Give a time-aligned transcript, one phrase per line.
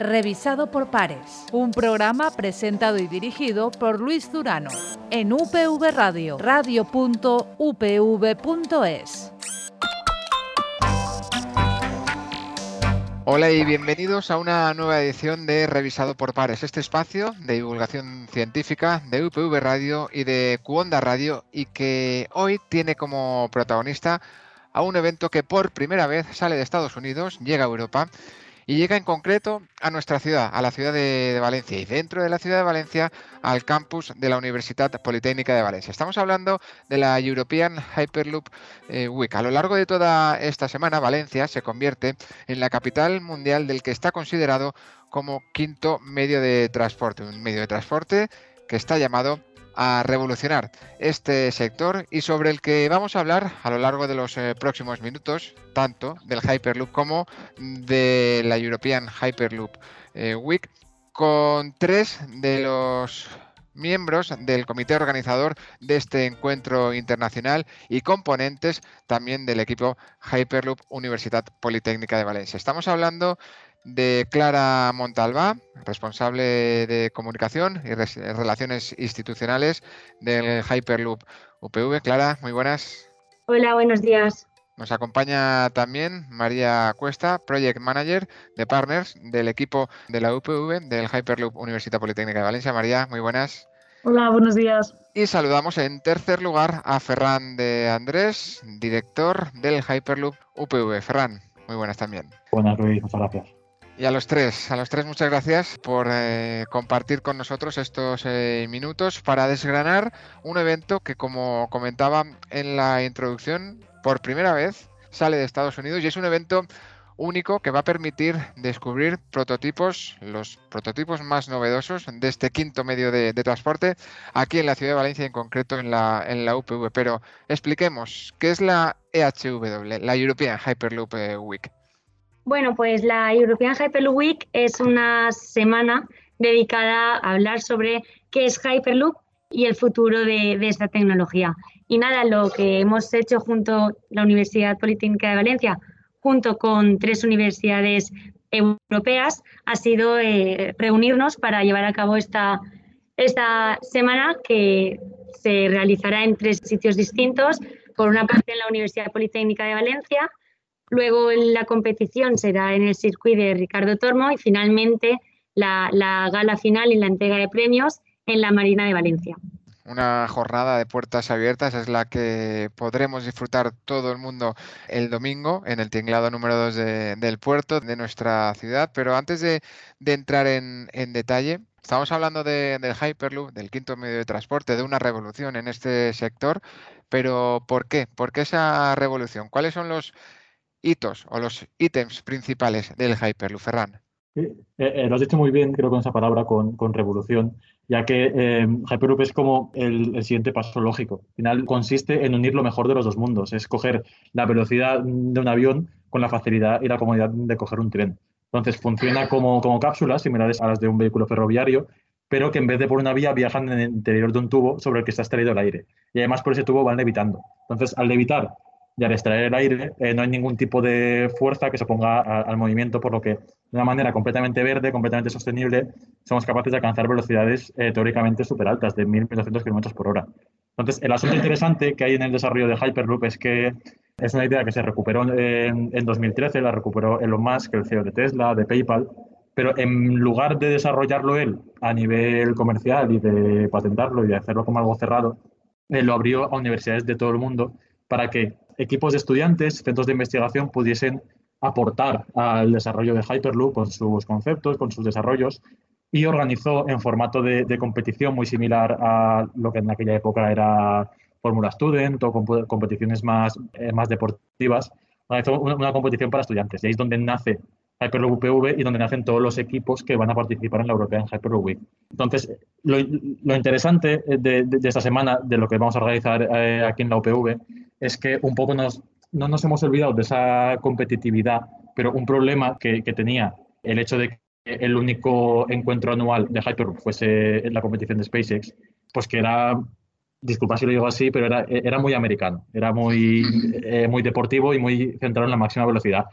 [0.00, 1.44] revisado por pares.
[1.52, 4.70] Un programa presentado y dirigido por Luis Durano
[5.10, 6.90] en UPV Radio, radio.upv.es.
[13.26, 18.26] Hola y bienvenidos a una nueva edición de Revisado por Pares, este espacio de divulgación
[18.32, 24.20] científica de UPV Radio y de Cuonda Radio y que hoy tiene como protagonista
[24.72, 28.08] a un evento que por primera vez sale de Estados Unidos, llega a Europa
[28.70, 32.28] y llega en concreto a nuestra ciudad, a la ciudad de, Valencia y dentro de
[32.28, 33.10] la ciudad de Valencia
[33.42, 35.90] al campus de la Universidad Politécnica de Valencia.
[35.90, 38.46] Estamos hablando de la European Hyperloop
[38.88, 39.34] eh, Week.
[39.34, 42.14] A lo largo de toda esta semana, Valencia se convierte
[42.46, 44.72] en la capital mundial del que está considerado
[45.08, 48.28] como quinto medio de transporte, un medio de transporte
[48.68, 49.40] que está llamado
[49.74, 54.14] a revolucionar este sector y sobre el que vamos a hablar a lo largo de
[54.14, 57.26] los eh, próximos minutos, tanto del Hyperloop como
[57.58, 59.76] de la European Hyperloop
[60.14, 60.68] eh, Week,
[61.12, 63.28] con tres de los
[63.74, 69.96] miembros del comité organizador de este encuentro internacional y componentes también del equipo
[70.32, 72.56] Hyperloop Universidad Politécnica de Valencia.
[72.56, 73.38] Estamos hablando
[73.84, 79.82] de Clara Montalbá, responsable de comunicación y relaciones institucionales
[80.20, 81.22] del Hyperloop
[81.60, 82.00] UPV.
[82.02, 83.08] Clara, muy buenas.
[83.46, 84.46] Hola, buenos días.
[84.76, 91.06] Nos acompaña también María Cuesta, Project Manager de Partners del equipo de la UPV del
[91.06, 92.72] Hyperloop Universidad Politécnica de Valencia.
[92.72, 93.68] María, muy buenas.
[94.04, 94.94] Hola, buenos días.
[95.12, 101.02] Y saludamos en tercer lugar a Ferran de Andrés, director del Hyperloop UPV.
[101.02, 102.30] Ferran, muy buenas también.
[102.50, 103.59] Buenas, Luis, muchas gracias.
[104.00, 108.22] Y a los tres, a los tres muchas gracias por eh, compartir con nosotros estos
[108.24, 114.88] eh, minutos para desgranar un evento que como comentaba en la introducción, por primera vez
[115.10, 116.62] sale de Estados Unidos y es un evento
[117.18, 123.12] único que va a permitir descubrir prototipos, los prototipos más novedosos de este quinto medio
[123.12, 123.96] de, transporte
[124.32, 126.90] aquí en la ciudad de Valencia, en concreto en la, en la UPV.
[126.90, 131.70] Pero expliquemos, ¿qué es la EHW, la European Hyperloop eh, Week?
[132.50, 136.08] Bueno, pues la European Hyperloop Week es una semana
[136.40, 138.02] dedicada a hablar sobre
[138.32, 139.14] qué es Hyperloop
[139.52, 141.54] y el futuro de, esta tecnología.
[141.86, 145.78] Y nada, lo que hemos hecho junto la Universidad Politécnica de Valencia,
[146.18, 148.12] junto con tres universidades
[148.50, 152.60] europeas, ha sido eh, reunirnos para llevar a cabo esta,
[153.16, 154.98] esta semana que
[155.40, 157.60] se realizará en tres sitios distintos.
[157.94, 160.32] Por una parte en la Universidad Politécnica de Valencia,
[160.90, 165.18] Luego la competición será en el circuito de Ricardo Tormo y finalmente
[165.54, 169.36] la, gala final y la entrega de premios en la Marina de Valencia.
[169.86, 174.54] Una jornada de puertas abiertas es la que podremos disfrutar todo el mundo
[174.88, 178.90] el domingo en el tinglado número 2 del puerto de nuestra ciudad.
[178.92, 179.60] Pero antes de,
[180.04, 185.56] entrar en, detalle, estamos hablando del Hyperloop, del quinto medio de transporte, de una revolución
[185.56, 186.60] en este sector.
[187.08, 188.06] Pero ¿por qué?
[188.06, 189.48] ¿Por qué esa revolución?
[189.48, 190.12] ¿Cuáles son los
[190.82, 194.00] hitos o los ítems principales del Hyperloop, Ferran?
[194.36, 197.56] Eh, eh, lo has dicho muy bien, creo, con esa palabra, con, revolución,
[197.88, 201.22] ya que eh, Hyperloop es como el, siguiente paso lógico.
[201.30, 205.00] Al final consiste en unir lo mejor de los dos mundos, es coger la velocidad
[205.00, 208.18] de un avión con la facilidad y la comodidad de coger un tren.
[208.52, 211.88] Entonces funciona como, como cápsulas similares a las de un vehículo ferroviario,
[212.28, 214.78] pero que en vez de por una vía viajan en el interior de un tubo
[214.78, 215.86] sobre el que está extraído el aire.
[216.12, 217.40] Y además por ese tubo van levitando.
[217.68, 218.50] Entonces, al levitar
[218.96, 222.20] y al extraer el aire eh, no hay ningún tipo de fuerza que se oponga
[222.20, 223.38] al movimiento, por lo que de
[223.72, 225.88] una manera completamente verde, completamente sostenible,
[226.24, 230.26] somos capaces de alcanzar velocidades eh, teóricamente súper altas, de 1.200 km por hora.
[230.76, 233.74] Entonces, el asunto interesante que hay en el desarrollo de Hyperloop es que
[234.18, 238.04] es una idea que se recuperó en, en 2013, la recuperó Elon Musk, el CEO
[238.04, 239.08] de Tesla, de PayPal,
[239.54, 244.64] pero en lugar de desarrollarlo él a nivel comercial y de patentarlo y de hacerlo
[244.64, 245.38] como algo cerrado,
[245.88, 247.72] él lo abrió a universidades de todo el mundo
[248.08, 251.22] para que equipos de estudiantes, centros de investigación pudiesen
[251.60, 255.62] aportar al desarrollo de Hyperloop con sus conceptos, con sus desarrollos,
[256.10, 261.08] y organizó en formato de, competición muy similar a lo que en aquella época era
[261.40, 262.32] Fórmula Student o
[262.66, 264.90] competiciones más, eh, más deportivas,
[265.28, 266.82] organizó una, competición para estudiantes.
[266.82, 267.60] Y ahí es donde nace
[268.00, 271.26] Hyperloop UPV y donde nacen todos los equipos que van a participar en la European
[271.30, 271.78] Hyperloop Week.
[272.10, 272.50] Entonces,
[272.82, 277.18] lo, interesante de, esta semana, de lo que vamos a realizar eh, aquí en la
[277.18, 277.58] UPV,
[278.00, 279.02] es que un poco nos,
[279.32, 281.60] no nos hemos olvidado de esa competitividad,
[281.94, 286.60] pero un problema que, que tenía el hecho de que el único encuentro anual de
[286.60, 288.74] Hyperloop fuese la competición de SpaceX,
[289.12, 289.80] pues que era,
[290.40, 293.42] disculpa si lo digo así, pero era, era muy americano, era muy,
[293.84, 296.26] eh, muy deportivo y muy centrado en la máxima velocidad.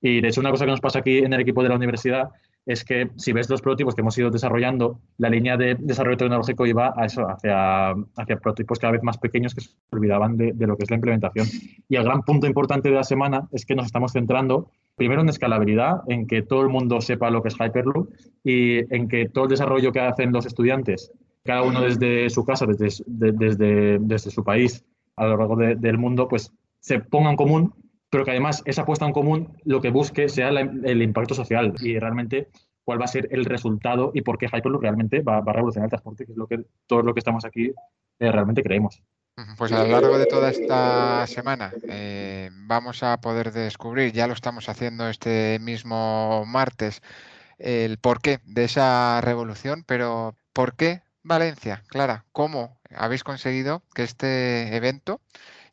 [0.00, 2.30] Y de hecho una cosa que nos pasa aquí en el equipo de la universidad
[2.66, 6.66] es que si ves los prototipos que hemos ido desarrollando, la línea de desarrollo tecnológico
[6.66, 10.66] iba a eso, hacia, hacia prototipos cada vez más pequeños que se olvidaban de, de,
[10.66, 11.46] lo que es la implementación.
[11.88, 15.28] Y el gran punto importante de la semana es que nos estamos centrando primero en
[15.28, 18.08] escalabilidad, en que todo el mundo sepa lo que es Hyperloop
[18.44, 21.12] y en que todo el desarrollo que hacen los estudiantes,
[21.44, 24.84] cada uno desde su casa, desde, desde, desde su país,
[25.16, 26.50] a lo largo del mundo, pues
[26.80, 27.74] se ponga en común
[28.14, 31.98] pero que además esa puesta en común lo que busque sea el impacto social y
[31.98, 32.46] realmente
[32.84, 35.90] cuál va a ser el resultado y por qué Hyperloop realmente va, a revolucionar el
[35.90, 37.72] transporte, que es lo que todo lo que estamos aquí
[38.20, 39.02] eh, realmente creemos.
[39.58, 44.34] Pues a lo largo de toda esta semana eh, vamos a poder descubrir, ya lo
[44.34, 47.02] estamos haciendo este mismo martes,
[47.58, 51.82] el porqué de esa revolución, pero ¿por qué Valencia?
[51.88, 55.20] Clara, ¿cómo habéis conseguido que este evento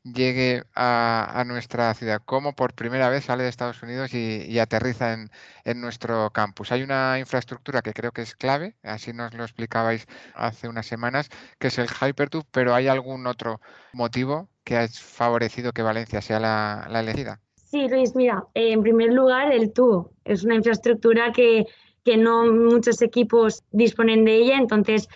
[0.04, 5.82] llegue a, nuestra ciudad, cómo por primera vez sale de Estados Unidos y, aterriza en,
[5.82, 6.72] nuestro campus.
[6.72, 11.30] Hay una infraestructura que creo que es clave, así nos lo explicabais hace unas semanas,
[11.60, 13.62] que es el Hypertube, pero ¿hay algún otro
[13.94, 17.40] motivo que ha favorecido que Valencia sea la, elegida?
[17.56, 20.12] Sí, Luis, mira, en primer lugar, el tubo.
[20.26, 21.66] Es una infraestructura que,
[22.04, 25.08] que no muchos equipos disponen de ella, entonces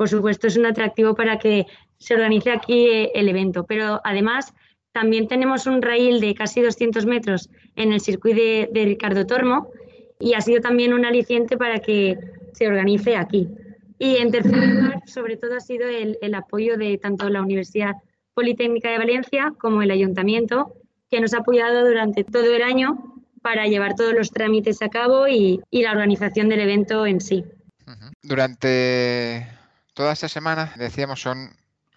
[0.00, 1.66] por supuesto, es un atractivo para que
[2.00, 3.64] se organice aquí eh, el evento.
[3.64, 4.52] Pero además,
[4.92, 9.70] también tenemos un rail de casi 200 metros en el circuito de, Ricardo Tormo
[10.18, 12.18] y ha sido también un aliciente para que
[12.52, 13.48] se organice aquí.
[13.98, 17.96] Y en tercer lugar, sobre todo, ha sido el, apoyo de tanto la Universidad
[18.34, 20.74] Politécnica de Valencia como el Ayuntamiento,
[21.10, 25.28] que nos ha apoyado durante todo el año para llevar todos los trámites a cabo
[25.28, 27.44] y, y la organización del evento en sí.
[28.22, 29.46] Durante
[29.94, 31.50] toda esta semana, decíamos, son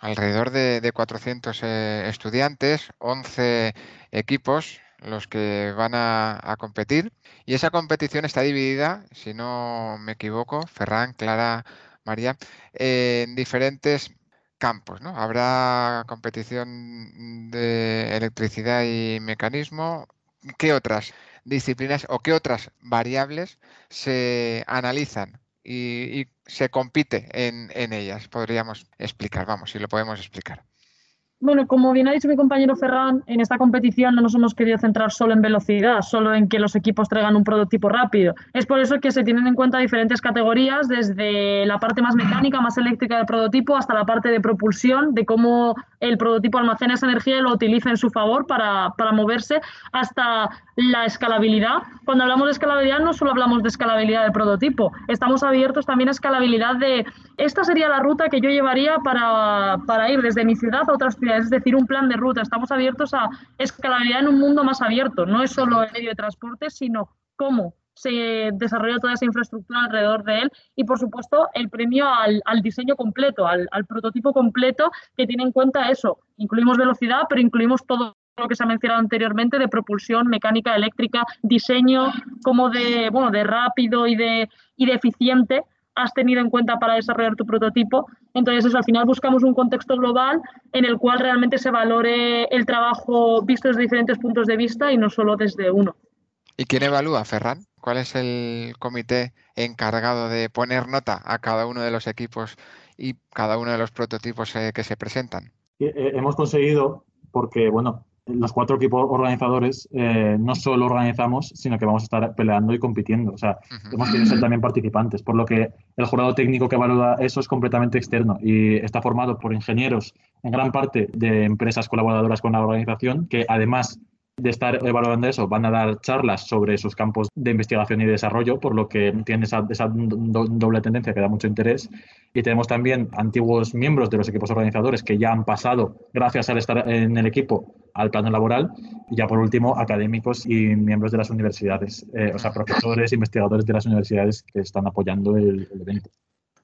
[0.03, 3.73] alrededor de, 400 eh, estudiantes, 11
[4.11, 7.13] equipos los que van a, competir.
[7.45, 11.65] Y esa competición está dividida, si no me equivoco, Ferran, Clara,
[12.03, 12.37] María,
[12.73, 14.11] en diferentes
[14.57, 15.01] campos.
[15.01, 15.17] ¿no?
[15.17, 20.07] Habrá competición de electricidad y mecanismo.
[20.57, 21.13] ¿Qué otras
[21.45, 23.59] disciplinas o qué otras variables
[23.89, 30.65] se analizan y, se compite en, en ellas, podríamos explicar, vamos, si lo podemos explicar.
[31.39, 34.77] Bueno, como bien ha dicho mi compañero Ferran, en esta competición no nos hemos querido
[34.77, 38.33] centrar solo en velocidad, solo en que los equipos traigan un prototipo rápido.
[38.53, 42.61] Es por eso que se tienen en cuenta diferentes categorías, desde la parte más mecánica,
[42.61, 47.07] más eléctrica del prototipo, hasta la parte de propulsión, de cómo el prototipo almacena esa
[47.07, 49.59] energía y lo utiliza en su favor para, para moverse,
[49.91, 51.79] hasta la escalabilidad.
[52.05, 56.11] Cuando hablamos de escalabilidad no solo hablamos de escalabilidad del prototipo, estamos abiertos también a
[56.11, 57.05] escalabilidad de,
[57.35, 61.15] esta sería la ruta que yo llevaría para, para ir desde mi ciudad a otras
[61.15, 62.41] ciudades es decir, un plan de ruta.
[62.41, 65.25] Estamos abiertos a escalabilidad en un mundo más abierto.
[65.25, 70.23] No es solo el medio de transporte, sino cómo se desarrolla toda esa infraestructura alrededor
[70.23, 75.43] de él y, por supuesto, el premio al, diseño completo, al, prototipo completo que tiene
[75.43, 76.19] en cuenta eso.
[76.37, 81.23] Incluimos velocidad, pero incluimos todo lo que se ha mencionado anteriormente de propulsión, mecánica, eléctrica,
[81.43, 82.11] diseño
[82.43, 85.63] como de, bueno, de rápido y de, y de eficiente
[85.95, 88.07] has tenido en cuenta para desarrollar tu prototipo.
[88.33, 90.41] Entonces, eso, al final buscamos un contexto global
[90.71, 94.97] en el cual realmente se valore el trabajo visto desde diferentes puntos de vista y
[94.97, 95.95] no solo desde uno.
[96.57, 97.65] ¿Y quién evalúa, Ferran?
[97.81, 102.55] ¿Cuál es el comité encargado de poner nota a cada uno de los equipos
[102.97, 105.51] y cada uno de los prototipos eh, que se presentan?
[105.79, 111.85] Eh, hemos conseguido, porque, bueno, los cuatro equipos organizadores eh, no solo organizamos, sino que
[111.85, 113.33] vamos a estar peleando y compitiendo.
[113.33, 113.59] O sea,
[113.91, 117.39] hemos tenido que ser también participantes, por lo que el jurado técnico que evalúa eso
[117.39, 120.13] es completamente externo y está formado por ingenieros,
[120.43, 123.99] en gran parte de empresas colaboradoras con la organización, que además
[124.37, 128.59] de estar evaluando eso, van a dar charlas sobre sus campos de investigación y desarrollo,
[128.59, 131.89] por lo que tiene esa, doble tendencia que da mucho interés.
[132.33, 136.57] Y tenemos también antiguos miembros de los equipos organizadores que ya han pasado, gracias al
[136.57, 138.71] estar en el equipo, al plano laboral.
[139.11, 143.65] Y ya por último, académicos y miembros de las universidades, eh, o sea, profesores, investigadores
[143.67, 146.09] de las universidades que están apoyando el, el evento.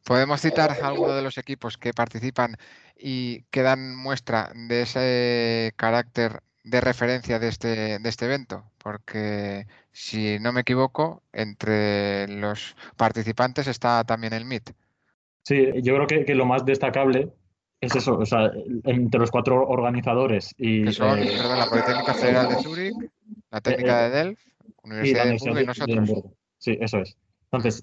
[0.06, 2.56] Podemos citar algunos de los equipos que participan
[2.98, 9.66] y que dan muestra de ese carácter de referencia de este, de este evento, porque
[9.92, 14.72] si no me equivoco, entre los participantes está también el MIT.
[15.44, 17.32] Sí, yo creo que, que lo más destacable
[17.82, 18.51] es eso, o sea,
[18.84, 20.86] entre los cuatro organizadores y...
[20.86, 22.96] Que son, eh, perdón, la Politécnica Federal de Zúrich,
[23.51, 24.42] la eh, Técnica de eh, Delft,
[24.84, 26.24] Universidad de Hamburgo y nosotros.
[26.58, 27.18] Sí, eso es.
[27.51, 27.82] Entonces,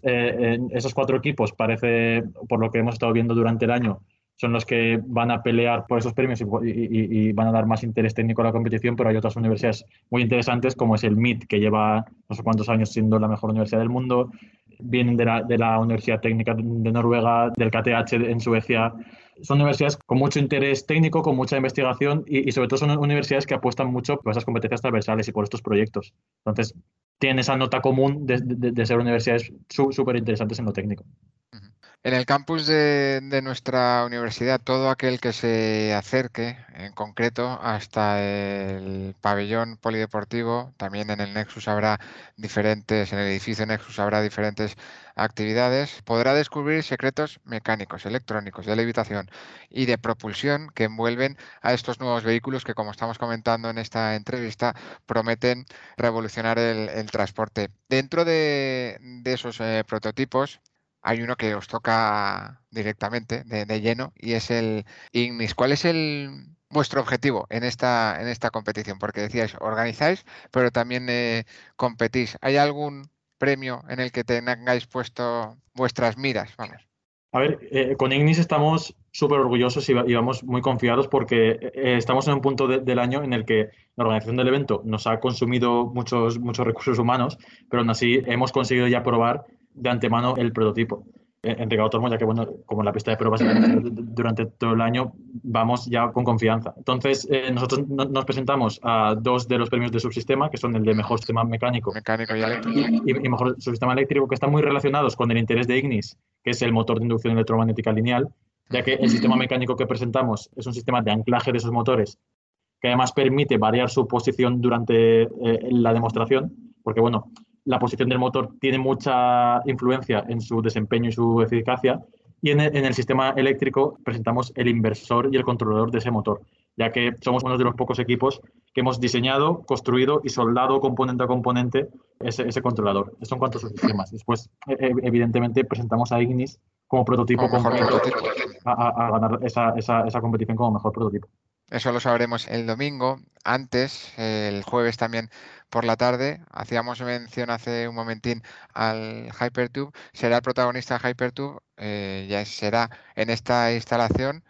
[0.71, 4.00] esos cuatro equipos parece, por lo que hemos estado viendo durante el año,
[4.37, 8.14] son los que van a pelear por esos premios y, van a dar más interés
[8.14, 11.59] técnico a la competición, pero hay otras universidades muy interesantes como es el MIT, que
[11.59, 14.31] lleva no sé cuántos años siendo la mejor universidad del mundo,
[14.78, 18.93] vienen de la, de la Universidad Técnica de Noruega, del KTH en Suecia.
[19.40, 23.55] Son universidades con mucho interés técnico, con mucha investigación y, sobre todo son universidades que
[23.55, 26.12] apuestan mucho por esas competencias transversales y por estos proyectos.
[26.45, 26.75] Entonces,
[27.19, 31.05] tienen esa nota común de, de ser universidades súper interesantes en lo técnico.
[32.06, 39.16] En el campus de, nuestra universidad, todo aquel que se acerque, en concreto, hasta el
[39.20, 41.98] pabellón polideportivo, también en el Nexus habrá
[42.36, 44.76] diferentes, en el edificio Nexus habrá diferentes
[45.16, 49.28] actividades, podrá descubrir secretos mecánicos, electrónicos, de levitación
[49.68, 54.14] y de propulsión que envuelven a estos nuevos vehículos que, como estamos comentando en esta
[54.14, 57.70] entrevista, prometen revolucionar el, transporte.
[57.88, 60.60] Dentro de, esos eh, prototipos,
[61.06, 65.54] hay uno que os toca directamente, de, lleno, y es el Ignis.
[65.54, 68.98] ¿Cuál es el vuestro objetivo en esta, en esta competición?
[68.98, 71.44] Porque decíais, organizáis, pero también eh,
[71.76, 72.36] competís.
[72.40, 73.08] ¿Hay algún
[73.38, 76.56] premio en el que tengáis puesto vuestras miras?
[76.56, 76.82] Vamos.
[77.30, 82.26] A ver, eh, con Ignis estamos súper orgullosos y, vamos muy confiados porque eh, estamos
[82.26, 85.86] en un punto del año en el que la organización del evento nos ha consumido
[85.86, 87.38] muchos, muchos recursos humanos,
[87.70, 89.44] pero aún así hemos conseguido ya probar
[89.76, 91.04] de antemano el prototipo.
[91.47, 93.40] Eh, en Ricardo Tormo, ya que, bueno, como la pista de pruebas
[93.85, 95.12] durante todo el año,
[95.45, 96.75] vamos ya con confianza.
[96.76, 100.83] Entonces, eh, nosotros nos presentamos a dos de los premios de subsistema, que son el
[100.83, 102.80] de mejor sistema mecánico, mecánico y, eléctrico.
[103.06, 106.62] y, mejor subsistema eléctrico, que están muy relacionados con el interés de Ignis, que es
[106.62, 108.28] el motor de inducción electromagnética lineal,
[108.71, 112.18] ya que el sistema mecánico que presentamos es un sistema de anclaje de esos motores,
[112.80, 115.28] que además permite variar su posición durante eh,
[115.71, 116.52] la demostración,
[116.83, 117.30] porque, bueno,
[117.66, 122.00] la posición del motor tiene mucha influencia en su desempeño y su eficacia.
[122.40, 126.42] Y en el, sistema eléctrico presentamos el inversor y el controlador de ese motor,
[126.76, 128.40] ya que somos uno de los pocos equipos
[128.73, 131.88] que hemos diseñado, construido y soldado componente a componente
[132.20, 133.16] ese, controlador.
[133.20, 134.12] Eso en cuanto a sus sistemas.
[134.12, 137.49] Después, e, e, evidentemente, presentamos a Ignis como prototipo,
[138.64, 141.28] A, ganar esa, esa competición como mejor prototipo.
[141.70, 143.20] Eso lo sabremos el domingo.
[143.44, 145.30] Antes, el jueves también
[145.68, 148.42] por la tarde, hacíamos mención hace un momentín
[148.73, 149.92] al Hypertube.
[150.12, 154.44] Será el protagonista Hypertube, eh, ya será en esta instalación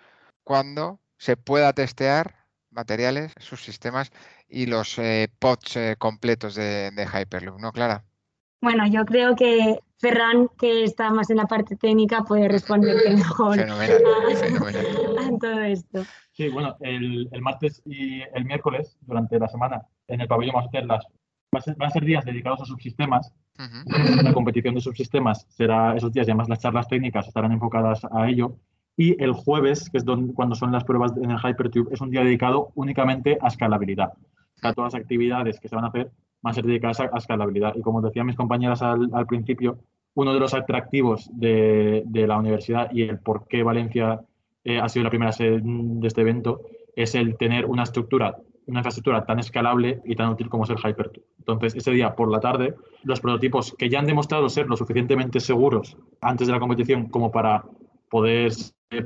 [0.44, 4.10] cuando se pueda testear materiales, sus sistemas
[4.48, 8.04] y los eh, pods eh, completos de, de Hyperloop, ¿no, Clara?
[8.60, 13.60] Bueno, yo creo que Ferran, que está más en la parte técnica, puede responder mejor
[13.60, 16.04] a, todo esto.
[16.32, 20.68] Sí, bueno, el, martes y el miércoles, durante la semana, en el pabellón vamos a
[20.68, 21.04] hacer las...
[21.52, 23.32] Van a ser días dedicados a subsistemas.
[23.86, 28.28] La competición de subsistemas será esos días y además las charlas técnicas estarán enfocadas a
[28.28, 28.56] ello.
[28.96, 32.10] Y el jueves, que es donde, cuando son las pruebas en el Hypertube, es un
[32.10, 34.12] día dedicado únicamente a escalabilidad.
[34.60, 36.10] A todas las actividades que se van a hacer
[36.54, 37.74] ser dedicadas a, escalabilidad.
[37.76, 39.78] Y como decían mis compañeras al, principio,
[40.14, 44.20] uno de los atractivos de, la universidad y el por qué Valencia
[44.64, 46.62] eh, ha sido la primera sede de este evento
[46.96, 48.36] es el tener una estructura,
[48.66, 51.24] una infraestructura tan escalable y tan útil como es el Hypertube.
[51.38, 52.74] Entonces, ese día por la tarde,
[53.04, 57.30] los prototipos que ya han demostrado ser lo suficientemente seguros antes de la competición como
[57.30, 57.64] para
[58.08, 58.52] poder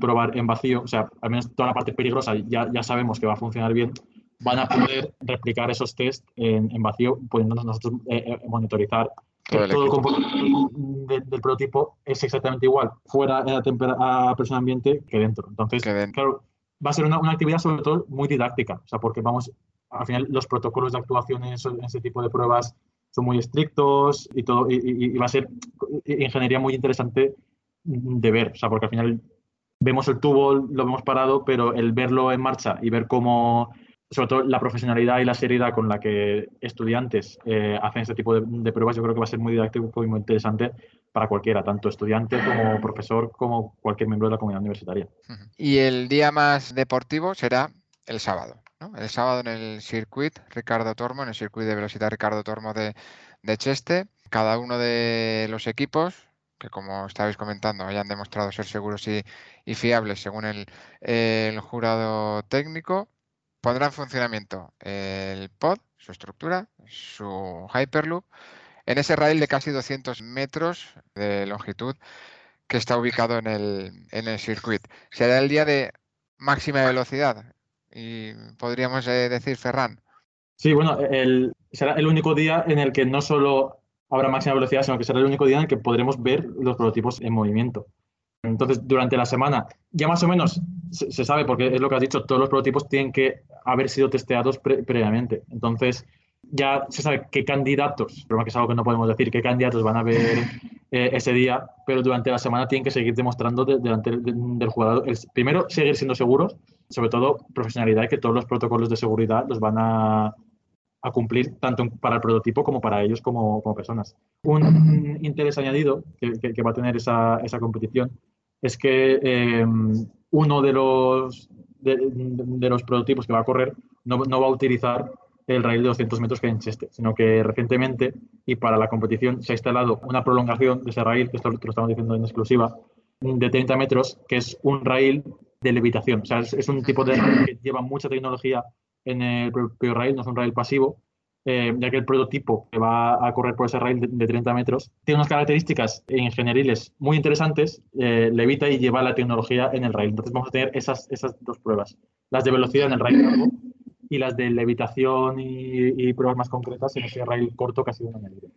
[0.01, 3.27] probar en vacío, o sea, al menos toda la parte peligrosa ya, ya sabemos que
[3.27, 3.93] va a funcionar bien,
[4.41, 9.11] van a poder replicar esos test en, en vacío, pudiendo nosotros eh, eh, monitorizar
[9.49, 10.29] todo, el, componente
[11.27, 15.49] del prototipo es exactamente igual fuera a, presión ambiente que dentro.
[15.49, 15.83] Entonces,
[16.13, 16.45] claro,
[16.85, 19.51] va a ser una, una, actividad sobre todo muy didáctica, o sea, porque vamos,
[19.91, 22.77] al final los protocolos de actuación en, ese tipo de pruebas
[23.11, 25.49] son muy estrictos y todo, y, y, va a ser
[26.05, 27.35] ingeniería muy interesante
[27.83, 29.21] de ver, o sea, porque al final
[29.81, 33.73] vemos el tubo, lo vemos parado, pero el verlo en marcha y ver cómo
[34.11, 38.35] sobre todo la profesionalidad y la seriedad con la que estudiantes eh, hacen este tipo
[38.41, 40.73] de, pruebas, yo creo que va a ser muy didáctico y muy interesante
[41.13, 45.09] para cualquiera, tanto estudiante como profesor, como cualquier miembro de la comunidad universitaria.
[45.57, 47.71] Y el día más deportivo será
[48.07, 48.97] el sábado, ¿no?
[48.97, 52.95] El sábado en el circuit Ricardo Tormo, en el circuit de velocidad Ricardo Tormo de,
[53.59, 54.07] Cheste.
[54.29, 59.23] Cada uno de los equipos, que como estabais comentando, hayan demostrado ser seguros y,
[59.75, 60.67] fiables según el,
[61.01, 63.09] el jurado técnico,
[63.61, 68.25] pondrá en funcionamiento el pod, su estructura, su Hyperloop,
[68.87, 71.95] en ese rail de casi 200 metros de longitud
[72.67, 74.83] que está ubicado en el, en circuit.
[75.11, 75.93] Será el día de
[76.39, 77.55] máxima velocidad
[77.93, 80.01] y podríamos eh, decir, Ferran.
[80.57, 84.83] Sí, bueno, el, será el único día en el que no solo habrá máxima velocidad,
[84.83, 87.87] sino que será el único día en el que podremos ver los prototipos en movimiento.
[88.43, 92.01] Entonces, durante la semana, ya más o menos se, sabe, porque es lo que has
[92.01, 95.43] dicho, todos los prototipos tienen que haber sido testeados previamente.
[95.51, 96.07] Entonces,
[96.43, 99.83] ya se sabe qué candidatos, pero que es algo que no podemos decir, qué candidatos
[99.83, 100.19] van a haber
[100.91, 105.05] eh, ese día, pero durante la semana tienen que seguir demostrando delante del, jugador,
[105.35, 106.57] primero, seguir siendo seguros,
[106.89, 110.35] sobre todo profesionalidad y que todos los protocolos de seguridad los van a,
[111.13, 114.17] cumplir tanto para el prototipo como para ellos como, personas.
[114.45, 118.11] Un interés añadido que, va a tener esa, competición
[118.61, 119.67] es que eh,
[120.31, 121.49] uno de los,
[121.81, 125.11] de, los prototipos que va a correr no, no va a utilizar
[125.47, 128.15] el rail de 200 metros que hay en Cheste, sino que recientemente
[128.47, 131.59] y para la competición se ha instalado una prolongación de ese rail, que esto lo
[131.59, 132.77] estamos diciendo en exclusiva,
[133.21, 135.25] de 30 metros, que es un rail
[135.61, 136.23] de levitación.
[136.23, 138.65] O sea, es, un tipo de rail que lleva mucha tecnología
[139.05, 141.03] en el propio rail, no es un rail pasivo,
[141.47, 144.91] eh, ya que el prototipo que va a correr por ese rail de, 30 metros
[145.05, 150.11] tiene unas características ingenieriles muy interesantes, eh, levita y lleva la tecnología en el rail.
[150.11, 151.97] Entonces vamos a tener esas, esas dos pruebas,
[152.31, 153.47] las de velocidad en el rail largo
[154.11, 158.11] y las de levitación y, pruebas más concretas en ese rail corto que ha sido
[158.11, 158.49] un añadido.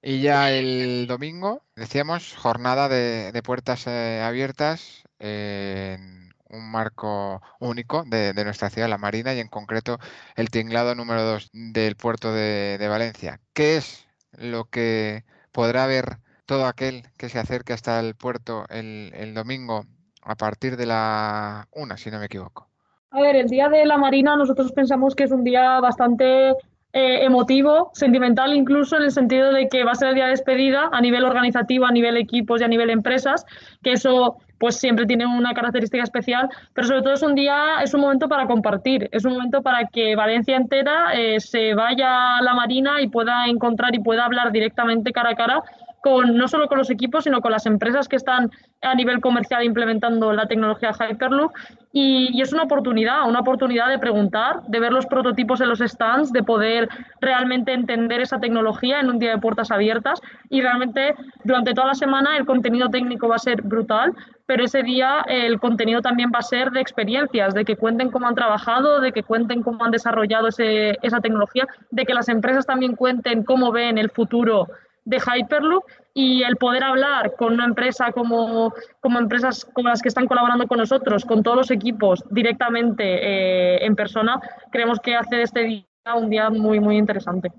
[0.00, 8.32] Y ya el domingo, decíamos, jornada de, puertas eh, abiertas en un marco único de,
[8.44, 9.98] nuestra ciudad, la Marina, y en concreto
[10.36, 13.40] el tinglado número 2 del puerto de, Valencia.
[13.52, 19.12] ¿Qué es lo que podrá ver todo aquel que se acerque hasta el puerto el,
[19.14, 19.84] el domingo
[20.22, 22.68] a partir de la una, si no me equivoco?
[23.10, 26.54] A ver, el día de la Marina nosotros pensamos que es un día bastante
[26.92, 30.30] eh, emotivo, sentimental incluso, en el sentido de que va a ser el día de
[30.30, 33.44] despedida a nivel organizativo, a nivel equipos y a nivel empresas,
[33.82, 37.94] que eso pues siempre tiene una característica especial, pero sobre todo es un día, es
[37.94, 42.42] un momento para compartir, es un momento para que Valencia entera eh, se vaya a
[42.42, 45.62] la Marina y pueda encontrar y pueda hablar directamente cara a cara
[46.04, 48.50] no solo con los equipos, sino con las empresas que están
[48.82, 51.52] a nivel comercial implementando la tecnología Hyperloop.
[51.92, 56.32] Y, es una oportunidad, una oportunidad de preguntar, de ver los prototipos en los stands,
[56.32, 56.88] de poder
[57.20, 60.20] realmente entender esa tecnología en un día de puertas abiertas.
[60.48, 61.14] Y realmente
[61.44, 64.12] durante toda la semana el contenido técnico va a ser brutal,
[64.46, 68.28] pero ese día el contenido también va a ser de experiencias, de que cuenten cómo
[68.28, 72.64] han trabajado, de que cuenten cómo han desarrollado ese, esa tecnología, de que las empresas
[72.64, 74.68] también cuenten cómo ven el futuro
[75.08, 80.08] de Hyperloop y el poder hablar con una empresa como, como empresas como las que
[80.08, 84.38] están colaborando con nosotros, con todos los equipos directamente eh, en persona,
[84.70, 87.50] creemos que hace de este día un día muy, muy interesante.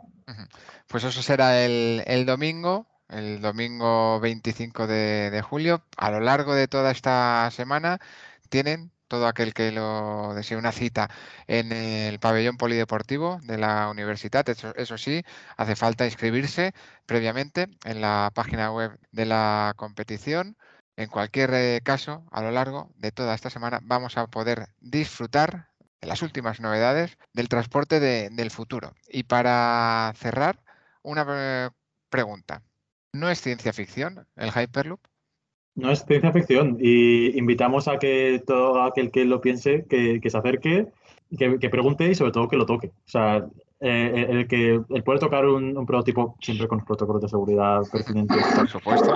[0.87, 5.83] Pues eso será el, el domingo, el domingo 25 de, de julio.
[5.97, 7.99] A lo largo de toda esta semana
[8.49, 11.09] tienen todo aquel que lo desee una cita
[11.47, 14.47] en el pabellón polideportivo de la universidad.
[14.49, 15.23] Eso, sí,
[15.57, 16.73] hace falta inscribirse
[17.05, 20.57] previamente en la página web de la competición.
[20.95, 25.69] En cualquier eh, caso, a lo largo de toda esta semana vamos a poder disfrutar
[26.01, 28.93] de las últimas novedades del transporte del futuro.
[29.07, 30.61] Y para cerrar,
[31.01, 31.69] una eh,
[32.09, 32.63] pregunta.
[33.13, 35.01] ¿No es ciencia ficción el Hyperloop?
[35.79, 40.37] No es ciencia ficción y invitamos a que todo aquel que lo piense, que, se
[40.37, 40.87] acerque,
[41.37, 42.87] que, pregunte y sobre todo que lo toque.
[42.87, 43.47] O sea,
[43.79, 48.45] eh, el que el poder tocar un, prototipo siempre con los protocolos de seguridad pertinentes,
[48.53, 49.15] por supuesto.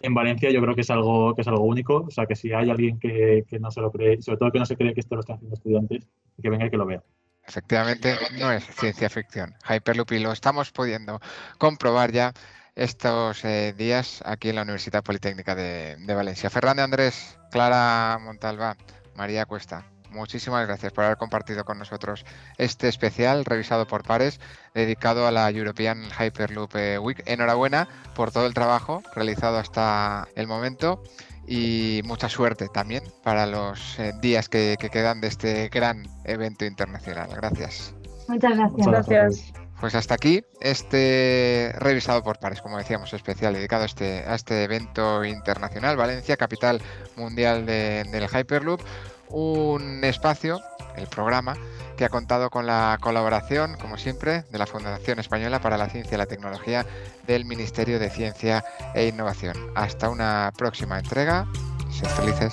[0.00, 2.04] En Valencia yo creo que es algo que es algo único.
[2.08, 4.66] O sea, que si hay alguien que, no se lo cree, sobre todo que no
[4.66, 6.04] se cree que esto lo están haciendo estudiantes,
[6.42, 7.02] que venga y que lo vea.
[7.46, 9.54] Efectivamente, no es ciencia ficción.
[9.70, 11.20] Hyperloop y lo estamos pudiendo
[11.58, 12.32] comprobar ya
[12.76, 16.50] estos eh, días aquí en la Universidad Politécnica de, Valencia.
[16.50, 18.76] Fernández Andrés, Clara Montalva,
[19.16, 22.24] María Cuesta, muchísimas gracias por haber compartido con nosotros
[22.58, 24.40] este especial revisado por pares
[24.74, 27.22] dedicado a la European Hyperloop eh, Week.
[27.26, 31.02] Enhorabuena por todo el trabajo realizado hasta el momento
[31.48, 36.64] y mucha suerte también para los eh, días que, que, quedan de este gran evento
[36.64, 37.30] internacional.
[37.34, 37.94] Gracias.
[38.28, 38.86] Muchas gracias.
[38.86, 39.65] Muchas gracias.
[39.80, 44.64] Pues hasta aquí este revisado por pares, como decíamos, especial dedicado a este, a este
[44.64, 46.80] evento internacional, Valencia, capital
[47.16, 48.80] mundial del Hyperloop,
[49.28, 50.60] un espacio,
[50.96, 51.56] el programa,
[51.96, 56.14] que ha contado con la colaboración, como siempre, de la Fundación Española para la Ciencia
[56.14, 56.86] y la Tecnología
[57.26, 59.56] del Ministerio de Ciencia e Innovación.
[59.74, 61.46] Hasta una próxima entrega.
[61.90, 62.52] Sed felices.